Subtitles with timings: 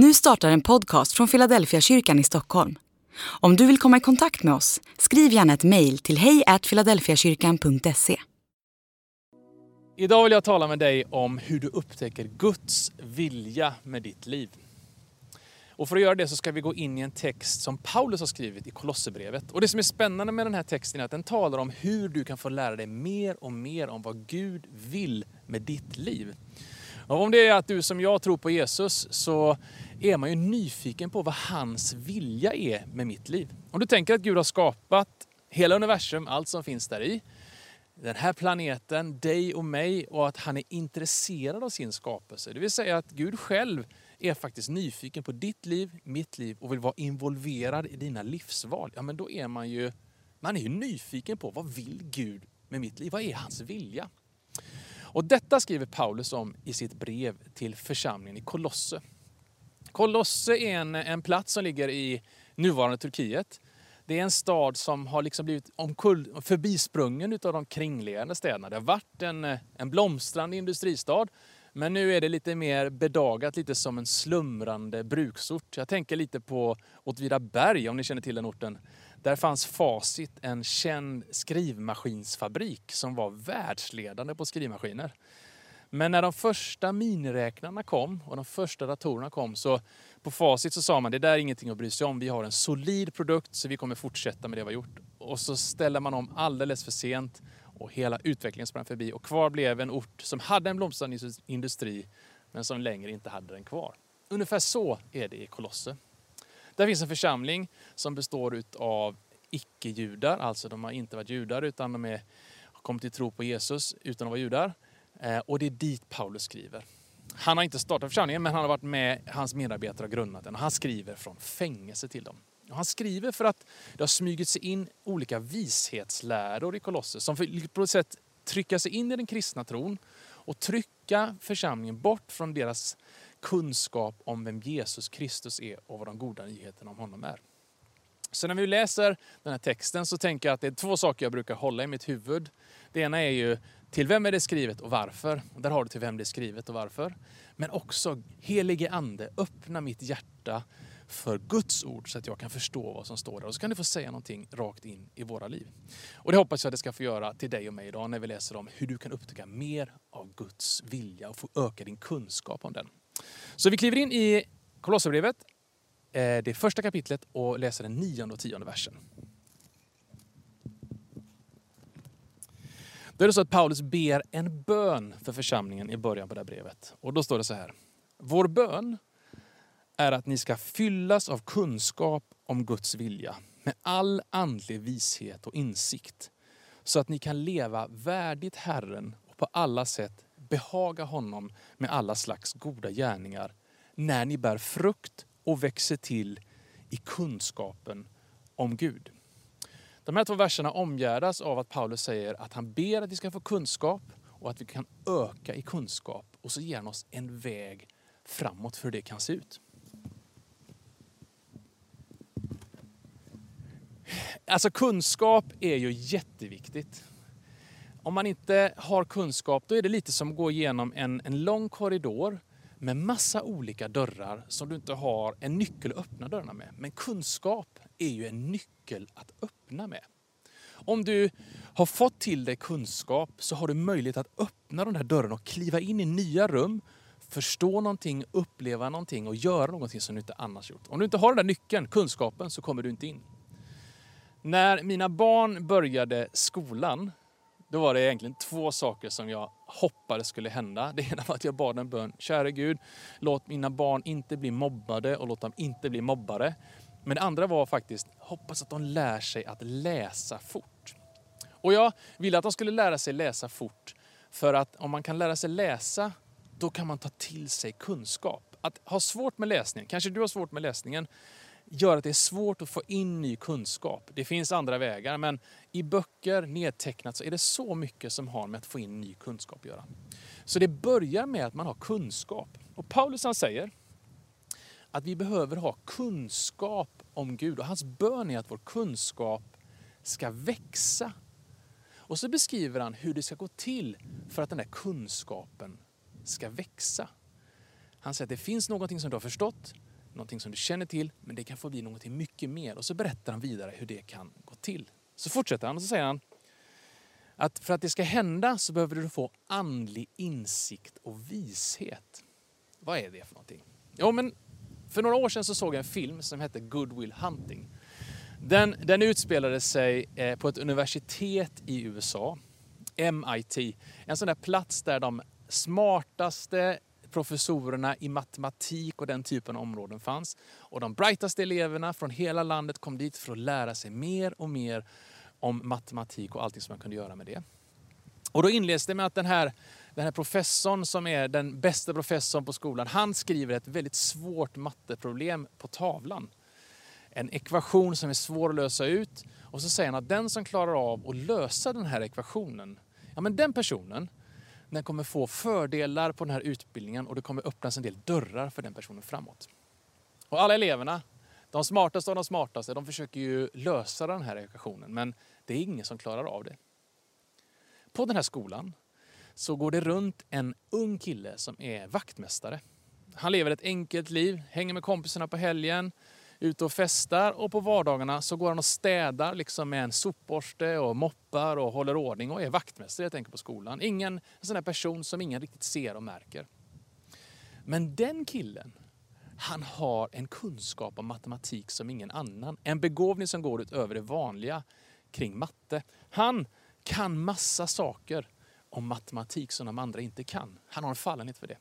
[0.00, 2.78] Nu startar en podcast från Philadelphia kyrkan i Stockholm.
[3.40, 8.16] Om du vill komma i kontakt med oss, skriv gärna ett mejl till hejfiladelfiakyrkan.se.
[9.96, 14.48] Idag vill jag tala med dig om hur du upptäcker Guds vilja med ditt liv.
[15.70, 18.20] Och för att göra det så ska vi gå in i en text som Paulus
[18.20, 19.50] har skrivit i Kolosserbrevet.
[19.52, 22.08] Och det som är spännande med den här texten är att den talar om hur
[22.08, 26.34] du kan få lära dig mer och mer om vad Gud vill med ditt liv.
[27.08, 29.56] Och om det är att du som jag tror på Jesus så
[30.00, 33.54] är man ju nyfiken på vad hans vilja är med mitt liv.
[33.70, 35.08] Om du tänker att Gud har skapat
[35.50, 37.22] hela universum, allt som finns där i,
[37.94, 42.52] den här planeten, dig och mig och att han är intresserad av sin skapelse.
[42.52, 43.86] Det vill säga att Gud själv
[44.18, 48.92] är faktiskt nyfiken på ditt liv, mitt liv och vill vara involverad i dina livsval.
[48.94, 49.92] Ja, men då är man ju,
[50.40, 53.12] man är ju nyfiken på vad vill Gud med mitt liv?
[53.12, 54.10] Vad är hans vilja?
[55.10, 59.02] Och detta skriver Paulus om i sitt brev till församlingen i Kolosse.
[59.92, 62.22] Kolosse är en, en plats som ligger i
[62.54, 63.60] nuvarande Turkiet.
[64.04, 68.70] Det är en stad som har liksom blivit omkull, förbisprungen av de kringliggande städerna.
[68.70, 69.44] Det har varit en,
[69.78, 71.26] en blomstrande industristad,
[71.72, 75.76] men nu är det lite mer bedagat, lite som en slumrande bruksort.
[75.76, 78.78] Jag tänker lite på Åtvidaberg, om ni känner till den orten.
[79.22, 85.14] Där fanns Facit, en känd skrivmaskinsfabrik som var världsledande på skrivmaskiner.
[85.90, 89.80] Men när de första miniräknarna kom och de första datorerna kom så
[90.22, 92.18] på Facit så sa man det där är ingenting att bry sig om.
[92.18, 95.00] Vi har en solid produkt så vi kommer fortsätta med det vi har gjort.
[95.18, 99.50] Och så ställer man om alldeles för sent och hela utvecklingen sprang förbi och kvar
[99.50, 102.06] blev en ort som hade en blomstrande industri
[102.52, 103.96] men som längre inte hade den kvar.
[104.28, 105.96] Ungefär så är det i Kolosse.
[106.78, 109.16] Där finns en församling som består av
[109.50, 112.22] icke-judar, alltså de har inte varit judar utan de är,
[112.62, 114.74] har kommit till tro på Jesus utan att vara judar.
[115.20, 116.84] Eh, och det är dit Paulus skriver.
[117.34, 120.54] Han har inte startat församlingen men han har varit med, hans medarbetare har grundat den
[120.54, 122.36] och han skriver från fängelse till dem.
[122.70, 127.36] Och han skriver för att det har smugit sig in olika vishetsläror i Kolosser som
[127.72, 132.54] på ett sätt trycka sig in i den kristna tron och trycka församlingen bort från
[132.54, 132.96] deras
[133.42, 137.40] kunskap om vem Jesus Kristus är och vad de goda nyheterna om honom är.
[138.30, 141.24] Så när vi läser den här texten så tänker jag att det är två saker
[141.24, 142.50] jag brukar hålla i mitt huvud.
[142.92, 143.58] Det ena är ju
[143.90, 145.42] till vem är det skrivet och varför?
[145.54, 147.14] Och där har du till vem det är skrivet och varför.
[147.56, 150.62] Men också helige ande, öppna mitt hjärta
[151.08, 153.46] för Guds ord så att jag kan förstå vad som står där.
[153.46, 155.68] Och så kan du få säga någonting rakt in i våra liv.
[156.14, 158.18] Och det hoppas jag att det ska få göra till dig och mig idag när
[158.18, 161.96] vi läser om hur du kan upptäcka mer av Guds vilja och få öka din
[161.96, 162.88] kunskap om den.
[163.56, 164.44] Så vi kliver in i
[164.80, 165.36] Kolosserbrevet,
[166.12, 168.94] eh, det första kapitlet och läser den nionde och tionde versen.
[173.12, 176.40] Då är det så att Paulus ber en bön för församlingen i början på det
[176.40, 176.94] här brevet.
[177.00, 177.72] Och då står det så här.
[178.18, 178.98] Vår bön
[179.96, 185.54] är att ni ska fyllas av kunskap om Guds vilja med all andlig vishet och
[185.54, 186.30] insikt
[186.84, 192.14] så att ni kan leva värdigt Herren och på alla sätt behaga honom med alla
[192.14, 193.54] slags goda gärningar
[193.94, 196.40] när ni bär frukt och växer till
[196.90, 198.08] i kunskapen
[198.54, 199.10] om Gud.
[200.04, 203.30] De här två verserna omgärdas av att Paulus säger att han ber att vi ska
[203.30, 206.26] få kunskap och att vi kan öka i kunskap.
[206.40, 207.88] Och så ger han oss en väg
[208.24, 209.60] framåt för hur det kan se ut.
[214.46, 217.04] Alltså kunskap är ju jätteviktigt.
[218.08, 221.44] Om man inte har kunskap då är det lite som att gå igenom en, en
[221.44, 222.40] lång korridor
[222.78, 226.68] med massa olika dörrar som du inte har en nyckel att öppna dörrarna med.
[226.78, 230.00] Men kunskap är ju en nyckel att öppna med.
[230.70, 231.30] Om du
[231.74, 235.44] har fått till dig kunskap så har du möjlighet att öppna de där dörrarna och
[235.44, 236.80] kliva in i nya rum,
[237.28, 240.88] förstå någonting, uppleva någonting och göra någonting som du inte annars gjort.
[240.88, 243.20] Om du inte har den där nyckeln, kunskapen, så kommer du inte in.
[244.42, 247.12] När mina barn började skolan,
[247.68, 250.92] då var det egentligen två saker som jag hoppades skulle hända.
[250.92, 252.12] Det ena var att jag bad en bön.
[252.18, 252.78] Käre Gud,
[253.18, 256.54] låt mina barn inte bli mobbade och låt dem inte bli mobbare.
[257.04, 260.94] Men det andra var faktiskt, hoppas att de lär sig att läsa fort.
[261.50, 263.94] Och jag ville att de skulle lära sig läsa fort.
[264.30, 266.12] För att om man kan lära sig läsa,
[266.58, 268.56] då kan man ta till sig kunskap.
[268.60, 271.06] Att ha svårt med läsning, kanske du har svårt med läsningen,
[271.70, 274.10] gör att det är svårt att få in ny kunskap.
[274.14, 275.40] Det finns andra vägar, men
[275.72, 279.14] i böcker nedtecknat så är det så mycket som har med att få in ny
[279.14, 279.84] kunskap att göra.
[280.44, 282.58] Så det börjar med att man har kunskap.
[282.74, 283.70] Och Paulus han säger
[284.90, 289.56] att vi behöver ha kunskap om Gud och hans bön är att vår kunskap
[290.02, 291.12] ska växa.
[291.96, 293.96] Och så beskriver han hur det ska gå till
[294.28, 295.78] för att den där kunskapen
[296.24, 297.08] ska växa.
[298.00, 299.74] Han säger att det finns någonting som du har förstått
[300.18, 302.76] någonting som du känner till, men det kan få bli någonting mycket mer.
[302.76, 304.90] Och så berättar han vidare hur det kan gå till.
[305.16, 306.20] Så fortsätter han och så säger han
[307.36, 312.24] att för att det ska hända så behöver du få andlig insikt och vishet.
[312.80, 313.64] Vad är det för någonting?
[313.96, 314.34] Jo, men
[314.90, 317.68] för några år sedan så såg jag en film som hette Good Will Hunting.
[318.42, 322.38] Den, den utspelade sig eh, på ett universitet i USA,
[322.96, 323.76] MIT.
[324.06, 326.78] En sån där plats där de smartaste
[327.10, 330.36] professorerna i matematik och den typen av områden fanns.
[330.58, 334.50] Och de brightaste eleverna från hela landet kom dit för att lära sig mer och
[334.50, 334.84] mer
[335.40, 337.42] om matematik och allting som man kunde göra med det.
[338.32, 339.52] Och då inleds det med att den här,
[339.94, 344.56] den här professorn som är den bästa professorn på skolan, han skriver ett väldigt svårt
[344.56, 346.30] matteproblem på tavlan.
[347.10, 349.24] En ekvation som är svår att lösa ut.
[349.40, 352.78] Och så säger han att den som klarar av att lösa den här ekvationen,
[353.14, 354.08] ja men den personen,
[354.70, 358.50] den kommer få fördelar på den här utbildningen och det kommer öppnas en del dörrar
[358.50, 359.48] för den personen framåt.
[360.28, 361.02] Och alla eleverna,
[361.50, 365.58] de smartaste av de smartaste, de försöker ju lösa den här ekvationen men det är
[365.58, 366.56] ingen som klarar av det.
[367.92, 368.72] På den här skolan
[369.34, 372.60] så går det runt en ung kille som är vaktmästare.
[373.14, 375.92] Han lever ett enkelt liv, hänger med kompisarna på helgen,
[376.40, 380.78] ute och festar och på vardagarna så går han och städar liksom med en sopborste
[380.78, 383.82] och moppar och håller ordning och är vaktmästare helt enkelt på skolan.
[383.82, 386.46] Ingen en sån person som ingen riktigt ser och märker.
[387.64, 388.72] Men den killen,
[389.38, 392.56] han har en kunskap om matematik som ingen annan.
[392.64, 394.62] En begåvning som går utöver det vanliga
[395.10, 395.82] kring matte.
[396.10, 396.46] Han
[396.82, 398.28] kan massa saker
[398.70, 400.58] om matematik som de andra inte kan.
[400.66, 401.58] Han har en fallenhet för det.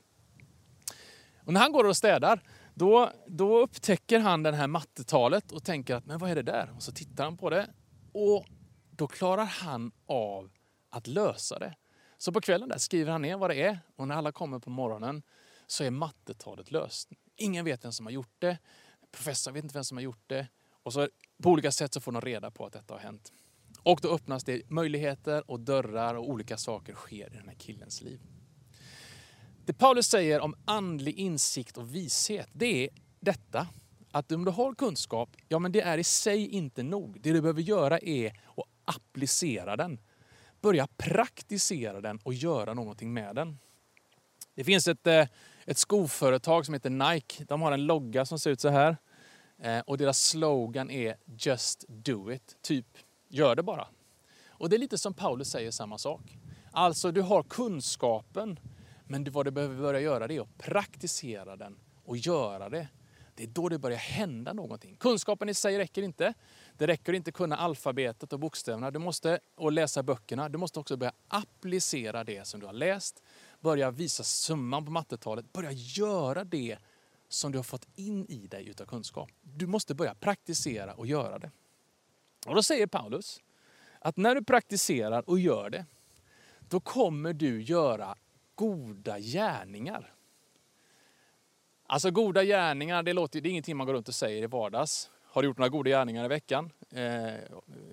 [1.38, 2.44] Och när han går och städar,
[2.78, 6.74] då, då upptäcker han det här mattetalet och tänker att men vad är det där?
[6.76, 7.70] Och så tittar han på det
[8.12, 8.46] och
[8.92, 10.50] då klarar han av
[10.90, 11.76] att lösa det.
[12.18, 14.70] Så på kvällen där skriver han ner vad det är och när alla kommer på
[14.70, 15.24] morgonen
[15.68, 17.10] så är mattetalet löst.
[17.36, 18.58] Ingen vet vem som har gjort det.
[19.12, 20.48] Professorn vet inte vem som har gjort det.
[20.84, 21.08] Och så
[21.44, 23.32] på olika sätt så får de reda på att detta har hänt.
[23.84, 28.02] Och då öppnas det möjligheter och dörrar och olika saker sker i den här killens
[28.02, 28.22] liv.
[29.68, 33.68] Det Paulus säger om andlig insikt och vishet, det är detta.
[34.12, 37.22] Att om du har kunskap, ja men det är i sig inte nog.
[37.22, 40.00] Det du behöver göra är att applicera den.
[40.62, 43.60] Börja praktisera den och göra någonting med den.
[44.56, 45.28] Det finns ett, eh,
[45.66, 47.46] ett skoföretag som heter Nike.
[47.48, 48.98] De har en logga som ser ut så här.
[49.58, 52.58] Eh, och deras slogan är Just do it.
[52.62, 52.88] Typ,
[53.30, 53.88] gör det bara.
[54.48, 56.38] Och det är lite som Paulus säger samma sak.
[56.72, 58.60] Alltså, du har kunskapen
[59.07, 62.88] men vad du behöver börja göra det är att praktisera den och göra det.
[63.36, 64.95] Det är då det börjar hända någonting.
[65.00, 66.33] Kunskapen i sig räcker inte.
[66.77, 68.92] Det räcker inte att kunna alfabetet och bokstäverna.
[68.92, 70.50] Du måste och läsa böckerna.
[70.50, 73.24] Du måste också börja applicera det som du har läst.
[73.59, 75.54] Börja visa summan på mattetalet.
[75.54, 76.77] Börja göra det
[77.30, 79.30] som du har fått in i dig utav kunskap.
[79.42, 81.51] Du måste börja praktisera och göra det.
[82.48, 83.42] Och då säger Paulus
[84.00, 85.86] att när du praktiserar och gör det,
[86.59, 88.15] då kommer du göra
[88.57, 90.13] goda gärningar.
[91.88, 95.09] Alltså goda gärningar, det, låter, det är ingenting man går runt och säger i vardags.
[95.24, 96.71] Har du gjort några goda gärningar i veckan?
[96.92, 97.33] Eh,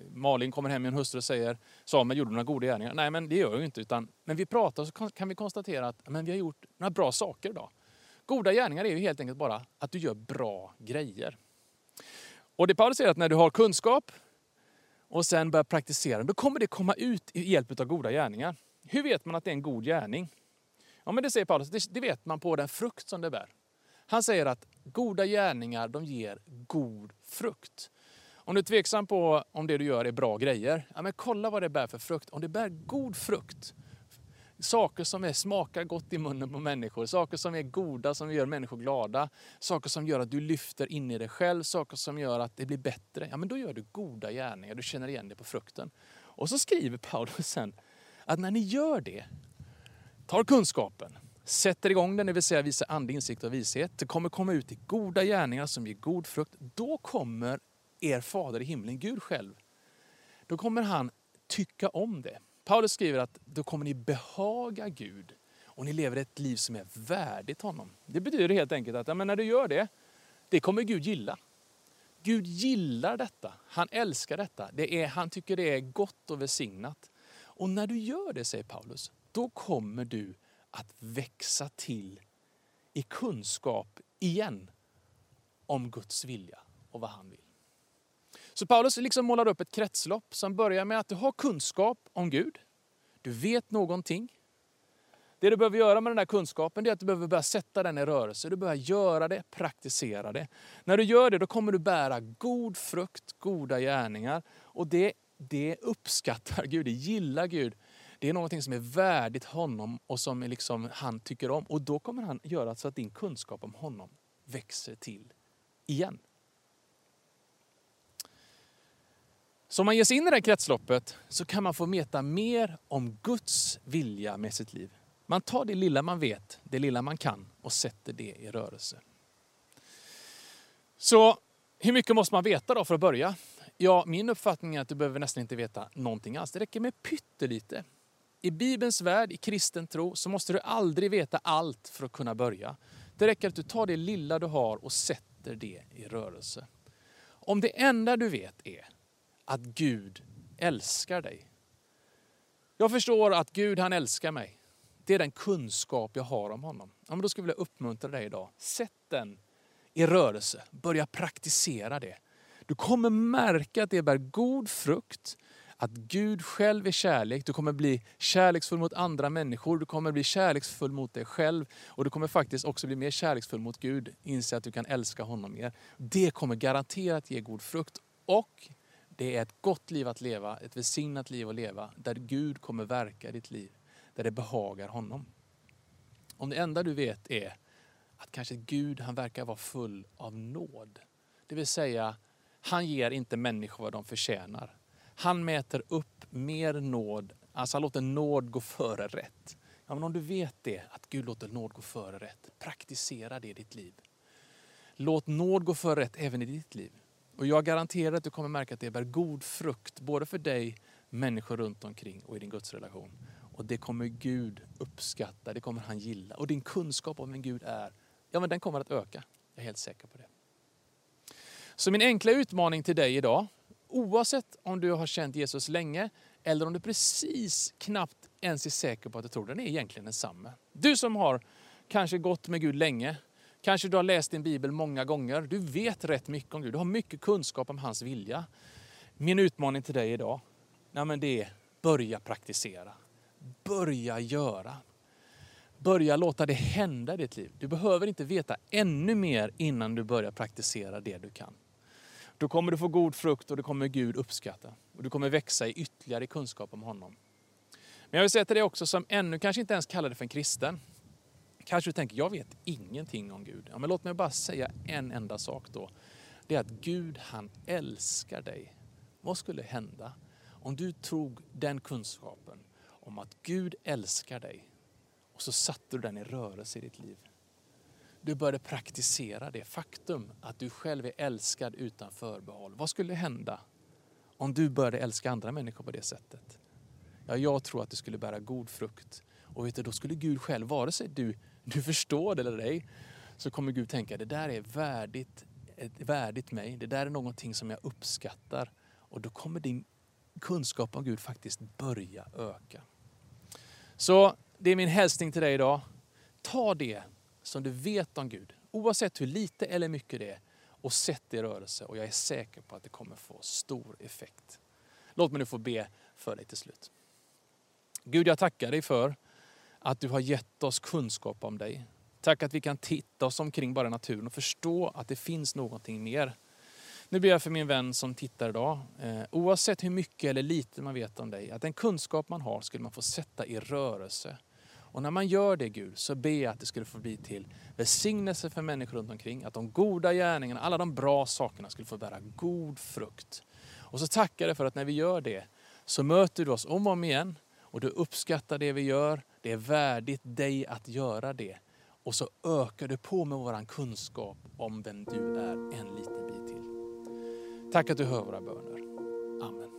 [0.09, 2.93] Malin kommer hem med en hustru och säger Samuel, gjorde du några goda gärningar?
[2.93, 3.81] Nej, men det gör jag inte.
[3.81, 7.11] Utan, men vi pratar så kan vi konstatera att men vi har gjort några bra
[7.11, 7.69] saker idag.
[8.25, 11.37] Goda gärningar är ju helt enkelt bara att du gör bra grejer.
[12.55, 14.11] Och det Paulus säger att när du har kunskap
[15.07, 18.55] och sen börjar praktisera, då kommer det komma ut i hjälp av goda gärningar.
[18.87, 20.29] Hur vet man att det är en god gärning?
[21.05, 23.49] Ja, men det säger Paulus, det, det vet man på den frukt som det bär.
[24.07, 27.91] Han säger att goda gärningar, de ger god frukt.
[28.35, 31.49] Om du är tveksam på om det du gör är bra grejer, ja, men kolla
[31.49, 32.29] vad det bär för frukt.
[32.29, 33.73] Om det bär god frukt,
[34.59, 38.45] saker som är, smakar gott i munnen på människor, saker som är goda, som gör
[38.45, 42.39] människor glada, saker som gör att du lyfter in i dig själv, saker som gör
[42.39, 43.27] att det blir bättre.
[43.31, 45.91] Ja, men då gör du goda gärningar, du känner igen det på frukten.
[46.15, 47.73] Och så skriver Paulus sen
[48.25, 49.25] att när ni gör det,
[50.25, 53.91] tar kunskapen, sätter igång den, det vill säga visar ande, insikt och vishet.
[53.97, 56.55] Det kommer komma ut i goda gärningar som ger god frukt.
[56.59, 57.59] Då kommer
[57.99, 59.55] er fader i himlen, Gud själv,
[60.47, 61.11] då kommer han
[61.47, 62.39] tycka om det.
[62.65, 65.33] Paulus skriver att då kommer ni behaga Gud
[65.65, 67.91] och ni lever ett liv som är värdigt honom.
[68.05, 69.87] Det betyder helt enkelt att ja, men när du gör det,
[70.49, 71.37] det kommer Gud gilla.
[72.23, 73.53] Gud gillar detta.
[73.67, 74.69] Han älskar detta.
[74.73, 77.11] Det är, han tycker det är gott och välsignat.
[77.37, 80.35] Och när du gör det, säger Paulus, då kommer du
[80.71, 82.19] att växa till
[82.93, 84.71] i kunskap igen
[85.65, 86.59] om Guds vilja
[86.91, 87.39] och vad han vill.
[88.53, 92.29] Så Paulus liksom målar upp ett kretslopp som börjar med att du har kunskap om
[92.29, 92.59] Gud.
[93.21, 94.31] Du vet någonting.
[95.39, 97.97] Det du behöver göra med den här kunskapen är att du behöver börja sätta den
[97.97, 98.49] i rörelse.
[98.49, 100.47] Du behöver göra det, praktisera det.
[100.83, 104.43] När du gör det då kommer du bära god frukt, goda gärningar.
[104.61, 107.75] Och det, det uppskattar Gud, det gillar Gud.
[108.25, 111.63] Det är någonting som är värdigt honom och som liksom han tycker om.
[111.63, 114.09] Och då kommer han göra så att din kunskap om honom
[114.43, 115.33] växer till
[115.85, 116.19] igen.
[119.67, 122.21] Så om man ger sig in i det här kretsloppet så kan man få veta
[122.21, 124.93] mer om Guds vilja med sitt liv.
[125.25, 129.01] Man tar det lilla man vet, det lilla man kan och sätter det i rörelse.
[130.97, 131.37] Så
[131.79, 133.35] hur mycket måste man veta då för att börja?
[133.77, 136.51] Ja, min uppfattning är att du behöver nästan inte veta någonting alls.
[136.51, 137.83] Det räcker med pyttelite.
[138.45, 142.35] I Bibelns värld, i kristen tro, så måste du aldrig veta allt för att kunna
[142.35, 142.77] börja.
[143.17, 146.67] Det räcker att du tar det lilla du har och sätter det i rörelse.
[147.27, 148.89] Om det enda du vet är
[149.45, 150.23] att Gud
[150.57, 151.51] älskar dig.
[152.77, 154.59] Jag förstår att Gud han älskar mig.
[155.05, 156.91] Det är den kunskap jag har om honom.
[157.07, 158.49] Ja, men då skulle jag vilja uppmuntra dig idag.
[158.57, 159.39] Sätt den
[159.93, 160.63] i rörelse.
[160.71, 162.17] Börja praktisera det.
[162.65, 165.37] Du kommer märka att det bär god frukt.
[165.77, 167.45] Att Gud själv är kärlek.
[167.45, 169.77] Du kommer bli kärleksfull mot andra människor.
[169.77, 171.65] Du kommer bli kärleksfull mot dig själv.
[171.87, 174.15] Och du kommer faktiskt också bli mer kärleksfull mot Gud.
[174.23, 175.73] Inse att du kan älska honom mer.
[175.97, 178.01] Det kommer garanterat ge god frukt.
[178.25, 178.69] Och
[179.09, 182.85] det är ett gott liv att leva, ett välsignat liv att leva, där Gud kommer
[182.85, 183.71] verka i ditt liv,
[184.15, 185.25] där det behagar honom.
[186.37, 187.57] Om det enda du vet är
[188.17, 190.99] att kanske Gud han verkar vara full av nåd.
[191.47, 192.15] Det vill säga,
[192.61, 194.77] han ger inte människor vad de förtjänar.
[195.15, 199.57] Han mäter upp mer nåd, alltså han låter nåd gå före rätt.
[199.87, 203.47] Ja, men om du vet det, att Gud låter nåd gå före rätt, praktisera det
[203.47, 203.93] i ditt liv.
[204.95, 206.91] Låt nåd gå före rätt även i ditt liv.
[207.37, 210.75] Och jag garanterar att du kommer märka att det bär god frukt, både för dig,
[211.09, 213.11] människor runt omkring och i din gudsrelation.
[213.53, 216.35] Och det kommer Gud uppskatta, det kommer han gilla.
[216.35, 217.93] Och din kunskap om vem Gud är,
[218.31, 219.23] ja men den kommer att öka.
[219.55, 220.25] Jag är helt säker på det.
[221.75, 223.47] Så min enkla utmaning till dig idag,
[223.95, 226.09] oavsett om du har känt Jesus länge
[226.43, 230.05] eller om du precis knappt ens är säker på att du tror, den är egentligen
[230.05, 230.53] densamma.
[230.73, 231.41] Du som har
[231.87, 233.17] kanske gått med Gud länge,
[233.65, 235.41] Kanske du har läst din bibel många gånger.
[235.41, 236.73] Du vet rätt mycket om Gud.
[236.73, 238.45] Du har mycket kunskap om hans vilja.
[239.17, 240.39] Min utmaning till dig idag,
[240.91, 242.93] nej men det är börja praktisera.
[243.63, 244.77] Börja göra.
[245.77, 247.51] Börja låta det hända i ditt liv.
[247.59, 251.53] Du behöver inte veta ännu mer innan du börjar praktisera det du kan.
[252.37, 254.73] Då kommer du få god frukt och det kommer Gud uppskatta.
[254.97, 257.15] Och du kommer växa i ytterligare kunskap om honom.
[258.09, 260.25] Men jag vill säga till dig också som ännu kanske inte ens kallar dig för
[260.25, 260.79] en kristen.
[261.63, 263.67] Kanske du tänker, jag vet ingenting om Gud.
[263.71, 265.89] Ja, men låt mig bara säga en enda sak då.
[266.47, 268.75] Det är att Gud han älskar dig.
[269.21, 270.13] Vad skulle hända
[270.65, 274.69] om du tog den kunskapen om att Gud älskar dig
[275.33, 277.17] och så satte du den i rörelse i ditt liv.
[278.25, 282.75] Du började praktisera det faktum att du själv är älskad utan förbehåll.
[282.75, 283.59] Vad skulle hända
[284.37, 286.59] om du började älska andra människor på det sättet?
[287.27, 289.23] Ja, jag tror att det skulle bära god frukt.
[289.55, 292.89] Och vet du, då skulle Gud själv, vare sig du du förstår det eller ej,
[293.37, 295.45] så kommer Gud tänka det där är värdigt,
[295.97, 296.77] värdigt mig.
[296.77, 298.71] Det där är någonting som jag uppskattar.
[298.97, 299.85] Och då kommer din
[300.41, 302.81] kunskap om Gud faktiskt börja öka.
[303.97, 305.81] Så det är min hälsning till dig idag.
[306.41, 307.03] Ta det
[307.47, 311.37] som du vet om Gud, oavsett hur lite eller mycket det är, och sätt det
[311.37, 311.85] i rörelse.
[311.85, 314.59] Och jag är säker på att det kommer få stor effekt.
[315.13, 316.91] Låt mig nu få be för dig till slut.
[318.03, 319.15] Gud, jag tackar dig för
[319.79, 321.85] att du har gett oss kunskap om dig.
[322.21, 326.03] Tack att vi kan titta oss omkring bara naturen och förstå att det finns någonting
[326.03, 326.37] mer.
[327.09, 330.81] Nu ber jag för min vän som tittar idag, eh, oavsett hur mycket eller lite
[330.81, 334.37] man vet om dig, att den kunskap man har skulle man få sätta i rörelse.
[334.95, 337.47] Och när man gör det Gud, så ber jag att det skulle få bli till
[337.75, 339.43] välsignelse för människor runt omkring.
[339.43, 343.43] Att de goda gärningarna, alla de bra sakerna skulle få bära god frukt.
[343.73, 345.43] Och så tackar jag för att när vi gör det,
[345.85, 349.51] så möter du oss om och om igen och du uppskattar det vi gör det
[349.51, 351.57] är värdigt dig att göra det.
[352.03, 356.47] Och så ökar du på med våran kunskap om vem du är en liten bit
[356.47, 356.63] till.
[357.71, 358.79] Tack att du hör våra böner.
[359.45, 359.74] Amen.